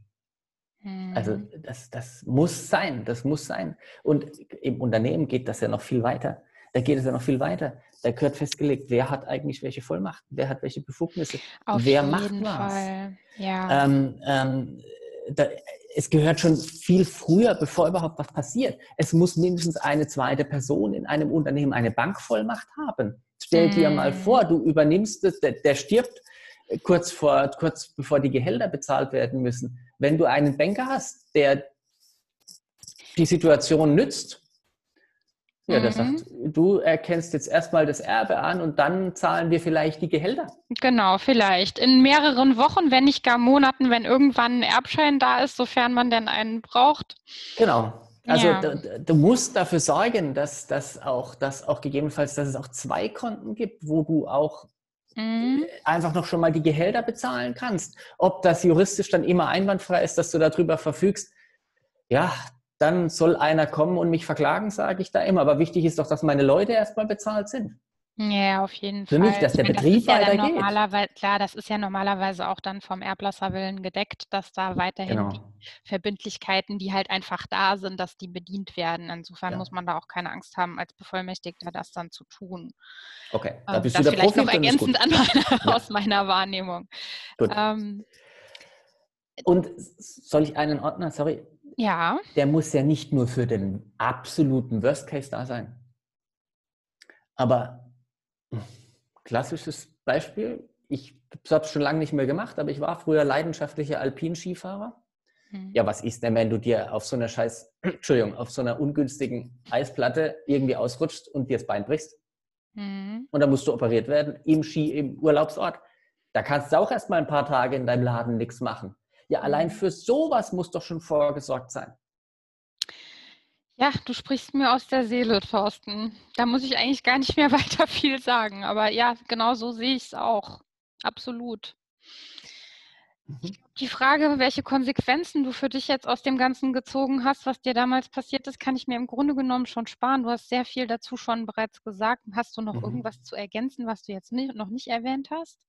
[0.82, 1.14] Mhm.
[1.16, 3.76] Also das, das muss sein, das muss sein.
[4.04, 4.26] Und
[4.62, 6.44] im Unternehmen geht das ja noch viel weiter.
[6.74, 7.74] Da geht es ja noch viel weiter.
[8.04, 12.32] Da gehört festgelegt, wer hat eigentlich welche Vollmacht, wer hat welche Befugnisse, Auf wer macht
[12.42, 12.74] was.
[13.38, 13.86] Ja.
[13.86, 14.84] Ähm, ähm,
[15.32, 15.48] da,
[15.96, 18.80] es gehört schon viel früher, bevor überhaupt was passiert.
[18.98, 23.22] Es muss mindestens eine zweite Person in einem Unternehmen eine Bankvollmacht haben.
[23.42, 24.16] Stell dir mal mhm.
[24.16, 26.22] vor, du übernimmst es, der, der stirbt
[26.84, 29.80] kurz, vor, kurz bevor die Gehälter bezahlt werden müssen.
[29.98, 31.66] Wenn du einen Banker hast, der
[33.18, 34.44] die Situation nützt
[35.74, 36.18] ja, der mhm.
[36.18, 40.48] sagt, du erkennst jetzt erstmal das Erbe an und dann zahlen wir vielleicht die Gehälter.
[40.70, 41.78] Genau, vielleicht.
[41.78, 46.10] In mehreren Wochen, wenn nicht gar Monaten, wenn irgendwann ein Erbschein da ist, sofern man
[46.10, 47.16] denn einen braucht.
[47.58, 47.94] Genau.
[48.26, 48.62] Also ja.
[48.62, 53.10] du, du, musst dafür sorgen, dass, dass, auch, dass auch gegebenenfalls, dass es auch zwei
[53.10, 54.66] Konten gibt, wo du auch
[55.16, 55.66] mhm.
[55.84, 57.98] einfach noch schon mal die Gehälter bezahlen kannst.
[58.18, 61.32] Ob das juristisch dann immer einwandfrei ist, dass du darüber verfügst,
[62.08, 62.32] ja,
[62.80, 65.42] dann soll einer kommen und mich verklagen, sage ich da immer.
[65.42, 67.80] Aber wichtig ist doch, dass meine Leute erstmal bezahlt sind.
[68.22, 69.24] Ja, auf jeden Für Fall.
[69.24, 71.16] Für mich, dass der meine, Betrieb das ja weitergeht.
[71.16, 75.30] Klar, das ist ja normalerweise auch dann vom Erblasserwillen gedeckt, dass da weiterhin genau.
[75.30, 75.40] die
[75.86, 79.10] Verbindlichkeiten, die halt einfach da sind, dass die bedient werden.
[79.10, 79.58] Insofern ja.
[79.58, 82.72] muss man da auch keine Angst haben, als Bevollmächtigter das dann zu tun.
[83.32, 85.76] Okay, da ähm, bist das du der vielleicht Profi, noch ergänzend an meiner, ja.
[85.76, 86.90] aus meiner Wahrnehmung.
[87.38, 87.52] Gut.
[87.56, 88.04] Ähm,
[89.46, 91.48] und soll ich einen Ordner, sorry,
[91.80, 92.20] ja.
[92.36, 95.76] Der muss ja nicht nur für den absoluten Worst Case da sein.
[97.36, 97.90] Aber
[98.52, 98.62] hm,
[99.24, 104.00] klassisches Beispiel, ich habe es schon lange nicht mehr gemacht, aber ich war früher leidenschaftlicher
[104.00, 105.02] Alpinskifahrer.
[105.52, 105.72] Hm.
[105.74, 108.80] Ja, was ist denn, wenn du dir auf so einer scheiß, Entschuldigung, auf so einer
[108.80, 112.20] ungünstigen Eisplatte irgendwie ausrutscht und dir das Bein brichst?
[112.76, 113.28] Hm.
[113.32, 115.80] Und dann musst du operiert werden im Ski, im Urlaubsort.
[116.34, 118.96] Da kannst du auch erst mal ein paar Tage in deinem Laden nichts machen.
[119.30, 119.72] Ja, allein mhm.
[119.72, 121.94] für sowas muss doch schon vorgesorgt sein.
[123.78, 126.14] Ja, du sprichst mir aus der Seele, Thorsten.
[126.36, 128.66] Da muss ich eigentlich gar nicht mehr weiter viel sagen.
[128.66, 130.60] Aber ja, genau so sehe ich es auch.
[131.02, 131.76] Absolut.
[133.28, 133.56] Mhm.
[133.80, 137.74] Die Frage, welche Konsequenzen du für dich jetzt aus dem Ganzen gezogen hast, was dir
[137.74, 140.24] damals passiert ist, kann ich mir im Grunde genommen schon sparen.
[140.24, 142.24] Du hast sehr viel dazu schon bereits gesagt.
[142.34, 142.84] Hast du noch mhm.
[142.84, 145.66] irgendwas zu ergänzen, was du jetzt nicht, noch nicht erwähnt hast?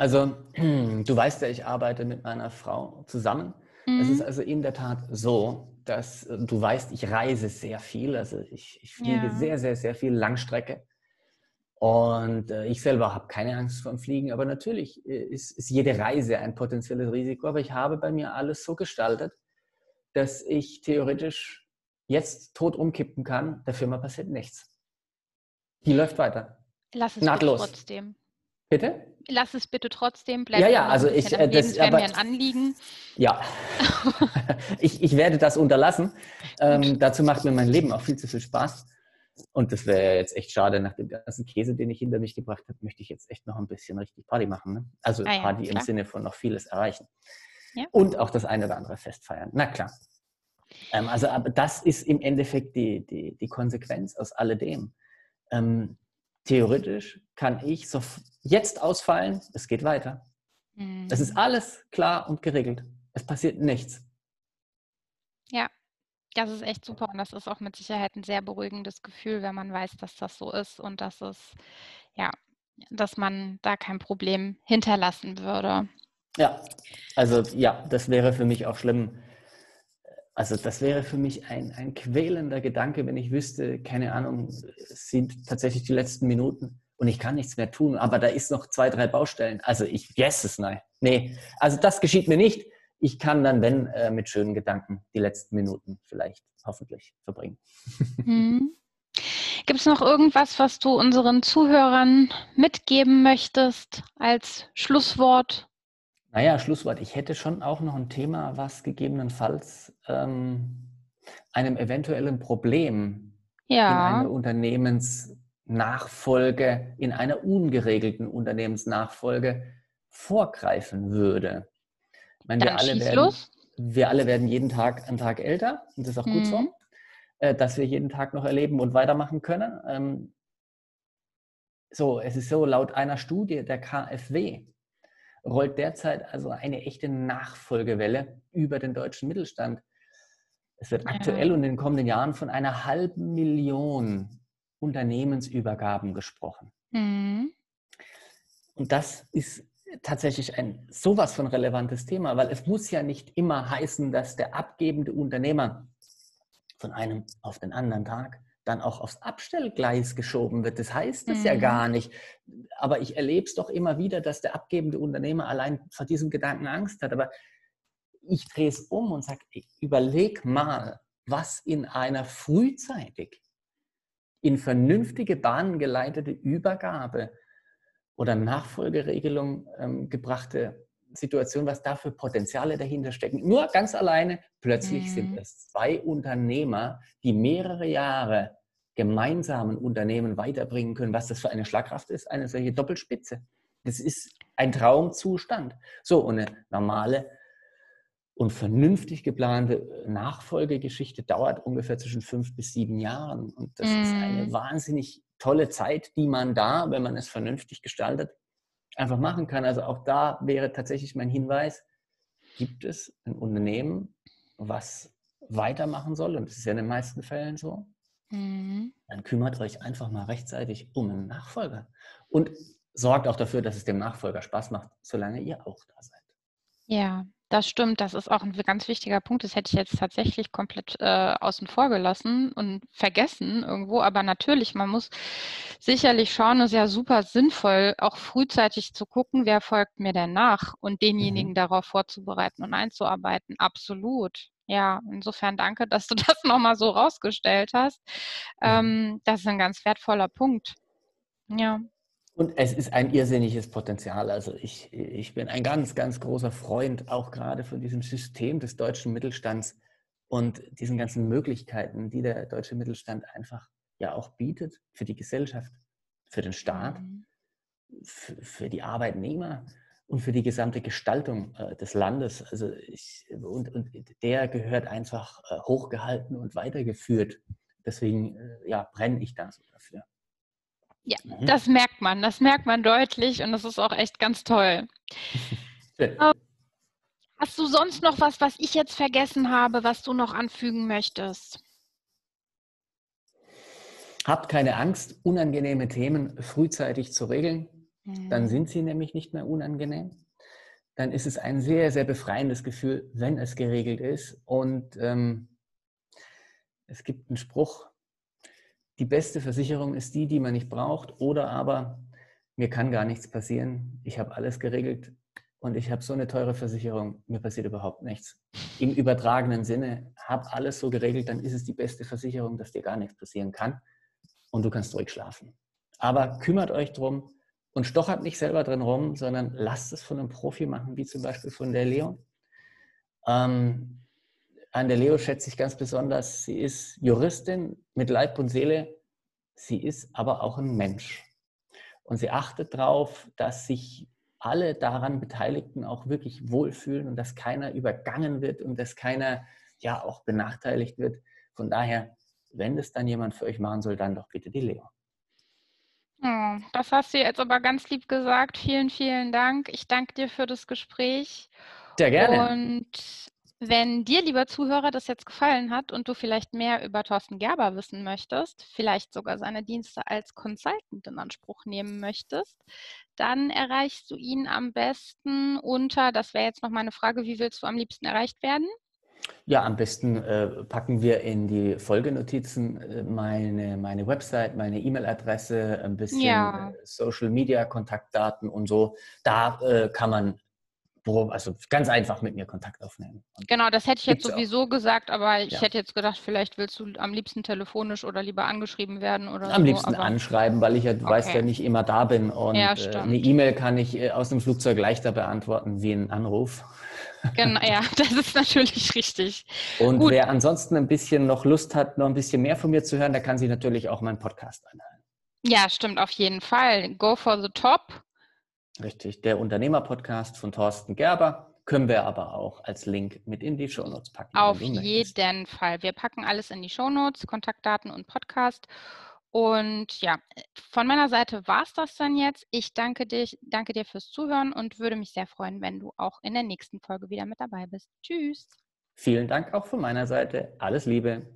[0.00, 3.52] Also, du weißt ja, ich arbeite mit meiner Frau zusammen.
[3.84, 4.00] Mhm.
[4.00, 8.16] Es ist also in der Tat so, dass äh, du weißt, ich reise sehr viel.
[8.16, 9.30] Also ich, ich fliege ja.
[9.30, 10.86] sehr, sehr, sehr viel Langstrecke.
[11.74, 15.68] Und äh, ich selber habe keine Angst vor dem Fliegen, aber natürlich äh, ist, ist,
[15.68, 17.48] jede Reise ein potenzielles Risiko.
[17.48, 19.34] Aber ich habe bei mir alles so gestaltet,
[20.14, 21.68] dass ich theoretisch
[22.06, 23.62] jetzt tot umkippen kann.
[23.66, 24.72] Der Firma passiert nichts.
[25.84, 26.64] Die läuft weiter.
[26.94, 27.60] Lass es Nahtlos.
[27.60, 28.14] trotzdem.
[28.70, 29.04] Bitte?
[29.28, 30.44] Lass es bitte trotzdem.
[30.44, 32.76] Bleib ja, ja, also ich, äh, das wäre mir ein Anliegen.
[33.16, 33.42] Ja,
[34.78, 36.12] ich, ich werde das unterlassen.
[36.60, 38.86] Ähm, dazu macht mir mein Leben auch viel zu viel Spaß.
[39.52, 42.62] Und das wäre jetzt echt schade, nach dem ganzen Käse, den ich hinter mich gebracht
[42.68, 44.74] habe, möchte ich jetzt echt noch ein bisschen richtig Party machen.
[44.74, 44.84] Ne?
[45.02, 45.76] Also ah, ja, Party klar.
[45.76, 47.06] im Sinne von noch vieles erreichen.
[47.74, 47.86] Ja.
[47.90, 49.50] Und auch das eine oder andere Fest feiern.
[49.52, 49.92] Na klar.
[50.92, 54.92] Ähm, also, aber das ist im Endeffekt die, die, die Konsequenz aus alledem.
[55.50, 55.96] Ähm,
[56.44, 58.02] theoretisch kann ich so
[58.42, 60.26] jetzt ausfallen, es geht weiter.
[60.74, 61.08] Mhm.
[61.10, 62.84] Es ist alles klar und geregelt.
[63.12, 64.02] Es passiert nichts.
[65.50, 65.68] Ja,
[66.34, 69.54] das ist echt super und das ist auch mit Sicherheit ein sehr beruhigendes Gefühl, wenn
[69.54, 71.54] man weiß, dass das so ist und dass es,
[72.14, 72.30] ja,
[72.90, 75.88] dass man da kein Problem hinterlassen würde.
[76.36, 76.62] Ja,
[77.16, 79.18] also ja, das wäre für mich auch schlimm.
[80.34, 85.08] Also das wäre für mich ein, ein quälender Gedanke, wenn ich wüsste, keine Ahnung, es
[85.08, 88.68] sind tatsächlich die letzten Minuten und ich kann nichts mehr tun, aber da ist noch
[88.68, 89.60] zwei, drei Baustellen.
[89.62, 90.80] Also ich yes es nein.
[91.00, 92.66] Nee, also das geschieht mir nicht
[93.00, 97.58] ich kann dann, wenn, äh, mit schönen Gedanken die letzten Minuten vielleicht hoffentlich verbringen.
[98.24, 98.76] Mhm.
[99.66, 105.68] Gibt es noch irgendwas, was du unseren Zuhörern mitgeben möchtest als Schlusswort?
[106.32, 107.00] Naja, Schlusswort.
[107.00, 110.88] Ich hätte schon auch noch ein Thema, was gegebenenfalls ähm,
[111.52, 113.34] einem eventuellen Problem
[113.66, 113.90] ja.
[113.90, 119.64] in einer Unternehmensnachfolge, in einer ungeregelten Unternehmensnachfolge
[120.08, 121.68] vorgreifen würde.
[122.40, 123.34] Ich meine, wir alle, werden,
[123.76, 126.34] wir alle werden jeden Tag einen Tag älter und das ist auch mhm.
[126.34, 126.68] gut so, mhm.
[127.40, 129.80] äh, dass wir jeden Tag noch erleben und weitermachen können.
[129.88, 130.32] Ähm,
[131.92, 134.62] so, es ist so, laut einer Studie der KfW
[135.44, 139.82] rollt derzeit also eine echte Nachfolgewelle über den deutschen Mittelstand.
[140.76, 144.40] Es wird aktuell und in den kommenden Jahren von einer halben Million
[144.78, 146.72] Unternehmensübergaben gesprochen.
[146.90, 147.52] Mhm.
[148.74, 149.66] Und das ist
[150.02, 154.54] tatsächlich ein sowas von relevantes Thema, weil es muss ja nicht immer heißen, dass der
[154.54, 155.86] abgebende Unternehmer
[156.78, 160.78] von einem auf den anderen Tag dann auch aufs Abstellgleis geschoben wird.
[160.78, 161.44] Das heißt es mhm.
[161.44, 162.12] ja gar nicht.
[162.78, 166.66] Aber ich erlebe es doch immer wieder, dass der abgebende Unternehmer allein vor diesem Gedanken
[166.66, 167.12] Angst hat.
[167.12, 167.30] Aber
[168.22, 169.40] ich drehe es um und sage,
[169.80, 173.42] überleg mal, was in einer frühzeitig
[174.40, 177.32] in vernünftige Bahnen geleitete Übergabe
[178.16, 183.46] oder Nachfolgeregelung ähm, gebrachte Situation, was da für Potenziale dahinter stecken.
[183.46, 185.08] Nur ganz alleine, plötzlich mhm.
[185.08, 188.56] sind es zwei Unternehmer, die mehrere Jahre
[189.00, 191.14] gemeinsam ein Unternehmen weiterbringen können.
[191.14, 193.42] Was das für eine Schlagkraft ist, eine solche Doppelspitze.
[193.82, 195.74] Das ist ein Traumzustand.
[196.02, 197.30] So, und eine normale
[198.34, 203.50] und vernünftig geplante Nachfolgegeschichte dauert ungefähr zwischen fünf bis sieben Jahren.
[203.50, 204.02] Und das mhm.
[204.02, 204.52] ist eine mhm.
[204.52, 208.30] wahnsinnig tolle Zeit, die man da, wenn man es vernünftig gestaltet,
[208.96, 209.64] einfach machen kann.
[209.64, 211.82] Also auch da wäre tatsächlich mein Hinweis,
[212.58, 214.14] gibt es ein Unternehmen,
[214.58, 215.10] was
[215.48, 217.86] weitermachen soll, und das ist ja in den meisten Fällen so,
[218.30, 218.92] mhm.
[219.08, 221.88] dann kümmert euch einfach mal rechtzeitig um einen Nachfolger
[222.28, 222.50] und
[222.94, 226.20] sorgt auch dafür, dass es dem Nachfolger Spaß macht, solange ihr auch da seid.
[226.86, 229.42] Ja, das stimmt, das ist auch ein ganz wichtiger Punkt.
[229.42, 234.00] Das hätte ich jetzt tatsächlich komplett äh, außen vor gelassen und vergessen irgendwo.
[234.00, 235.10] Aber natürlich, man muss
[235.80, 240.32] sicherlich schauen, es ist ja super sinnvoll, auch frühzeitig zu gucken, wer folgt mir denn
[240.32, 241.54] nach und denjenigen mhm.
[241.54, 243.56] darauf vorzubereiten und einzuarbeiten.
[243.58, 244.50] Absolut.
[244.70, 248.00] Ja, insofern danke, dass du das nochmal so rausgestellt hast.
[248.60, 248.68] Mhm.
[248.68, 250.74] Ähm, das ist ein ganz wertvoller Punkt.
[251.48, 251.80] Ja.
[252.34, 254.30] Und es ist ein irrsinniges Potenzial.
[254.30, 258.76] Also ich, ich bin ein ganz, ganz großer Freund auch gerade von diesem System des
[258.76, 259.76] deutschen Mittelstands
[260.28, 265.72] und diesen ganzen Möglichkeiten, die der deutsche Mittelstand einfach ja auch bietet für die Gesellschaft,
[266.28, 267.26] für den Staat, mhm.
[268.04, 269.66] für, für die Arbeitnehmer
[270.10, 272.42] und für die gesamte Gestaltung äh, des Landes.
[272.50, 273.90] Also ich, und, und
[274.22, 277.38] der gehört einfach äh, hochgehalten und weitergeführt.
[277.86, 280.02] Deswegen äh, ja, brenne ich da so dafür.
[281.04, 281.46] Ja, mhm.
[281.46, 284.88] das merkt man, das merkt man deutlich und das ist auch echt ganz toll.
[285.98, 286.32] ähm,
[287.38, 291.60] hast du sonst noch was, was ich jetzt vergessen habe, was du noch anfügen möchtest?
[294.24, 297.68] Habt keine Angst, unangenehme Themen frühzeitig zu regeln.
[298.04, 298.48] Dann mhm.
[298.48, 300.24] sind sie nämlich nicht mehr unangenehm.
[300.94, 304.40] Dann ist es ein sehr, sehr befreiendes Gefühl, wenn es geregelt ist.
[304.44, 305.48] Und ähm,
[306.86, 307.90] es gibt einen Spruch,
[308.98, 311.20] die beste Versicherung ist die, die man nicht braucht.
[311.20, 311.98] Oder aber,
[312.56, 314.00] mir kann gar nichts passieren.
[314.04, 315.14] Ich habe alles geregelt
[315.60, 318.38] und ich habe so eine teure Versicherung, mir passiert überhaupt nichts.
[318.78, 322.82] Im übertragenen Sinne, habe alles so geregelt, dann ist es die beste Versicherung, dass dir
[322.82, 323.80] gar nichts passieren kann
[324.50, 325.56] und du kannst ruhig schlafen.
[325.98, 327.30] Aber kümmert euch drum,
[327.72, 331.22] und stochert nicht selber drin rum, sondern lasst es von einem Profi machen, wie zum
[331.22, 332.18] Beispiel von der Leo.
[333.26, 334.00] Ähm,
[334.72, 338.96] an der Leo schätze ich ganz besonders, sie ist Juristin mit Leib und Seele,
[339.54, 341.24] sie ist aber auch ein Mensch.
[342.02, 347.72] Und sie achtet darauf, dass sich alle daran Beteiligten auch wirklich wohlfühlen und dass keiner
[347.72, 349.44] übergangen wird und dass keiner
[349.78, 351.22] ja auch benachteiligt wird.
[351.54, 352.16] Von daher,
[352.52, 354.88] wenn das dann jemand für euch machen soll, dann doch bitte die Leo.
[356.22, 358.58] Oh, das hast du jetzt aber ganz lieb gesagt.
[358.58, 359.68] Vielen, vielen Dank.
[359.72, 361.48] Ich danke dir für das Gespräch.
[361.98, 362.36] Sehr gerne.
[362.36, 362.86] Und
[363.58, 367.76] wenn dir, lieber Zuhörer, das jetzt gefallen hat und du vielleicht mehr über Thorsten Gerber
[367.76, 372.56] wissen möchtest, vielleicht sogar seine Dienste als Consultant in Anspruch nehmen möchtest,
[373.16, 377.62] dann erreichst du ihn am besten unter, das wäre jetzt noch meine Frage, wie willst
[377.62, 378.66] du am liebsten erreicht werden?
[379.46, 385.80] Ja, am besten äh, packen wir in die Folgenotizen äh, meine, meine Website, meine E-Mail-Adresse,
[385.82, 386.70] ein bisschen ja.
[386.70, 388.96] äh, Social Media Kontaktdaten und so.
[389.24, 390.38] Da äh, kann man
[391.30, 393.24] also ganz einfach mit mir Kontakt aufnehmen.
[393.36, 394.68] Und genau, das hätte ich jetzt sowieso auch.
[394.68, 395.60] gesagt, aber ich ja.
[395.62, 399.62] hätte jetzt gedacht, vielleicht willst du am liebsten telefonisch oder lieber angeschrieben werden oder Am
[399.62, 401.04] so, liebsten anschreiben, weil ich ja okay.
[401.04, 404.40] weiß, ja nicht immer da bin und ja, äh, eine E-Mail kann ich aus dem
[404.40, 406.64] Flugzeug leichter beantworten wie einen Anruf.
[407.34, 409.44] Genau, ja, das ist natürlich richtig.
[409.78, 410.12] Und Gut.
[410.12, 413.12] wer ansonsten ein bisschen noch Lust hat, noch ein bisschen mehr von mir zu hören,
[413.12, 415.02] der kann sich natürlich auch meinen Podcast anhören.
[415.42, 416.94] Ja, stimmt, auf jeden Fall.
[416.96, 418.02] Go for the top.
[418.82, 423.68] Richtig, der Unternehmer-Podcast von Thorsten Gerber können wir aber auch als Link mit in die
[423.68, 424.36] Shownotes packen.
[424.36, 425.82] Auf jeden Fall.
[425.82, 428.66] Wir packen alles in die Shownotes, Kontaktdaten und Podcast.
[429.32, 430.18] Und ja,
[430.72, 432.46] von meiner Seite war es das dann jetzt.
[432.50, 436.18] Ich danke, dich, danke dir fürs Zuhören und würde mich sehr freuen, wenn du auch
[436.22, 437.88] in der nächsten Folge wieder mit dabei bist.
[438.02, 438.48] Tschüss.
[438.96, 440.54] Vielen Dank auch von meiner Seite.
[440.58, 441.26] Alles Liebe.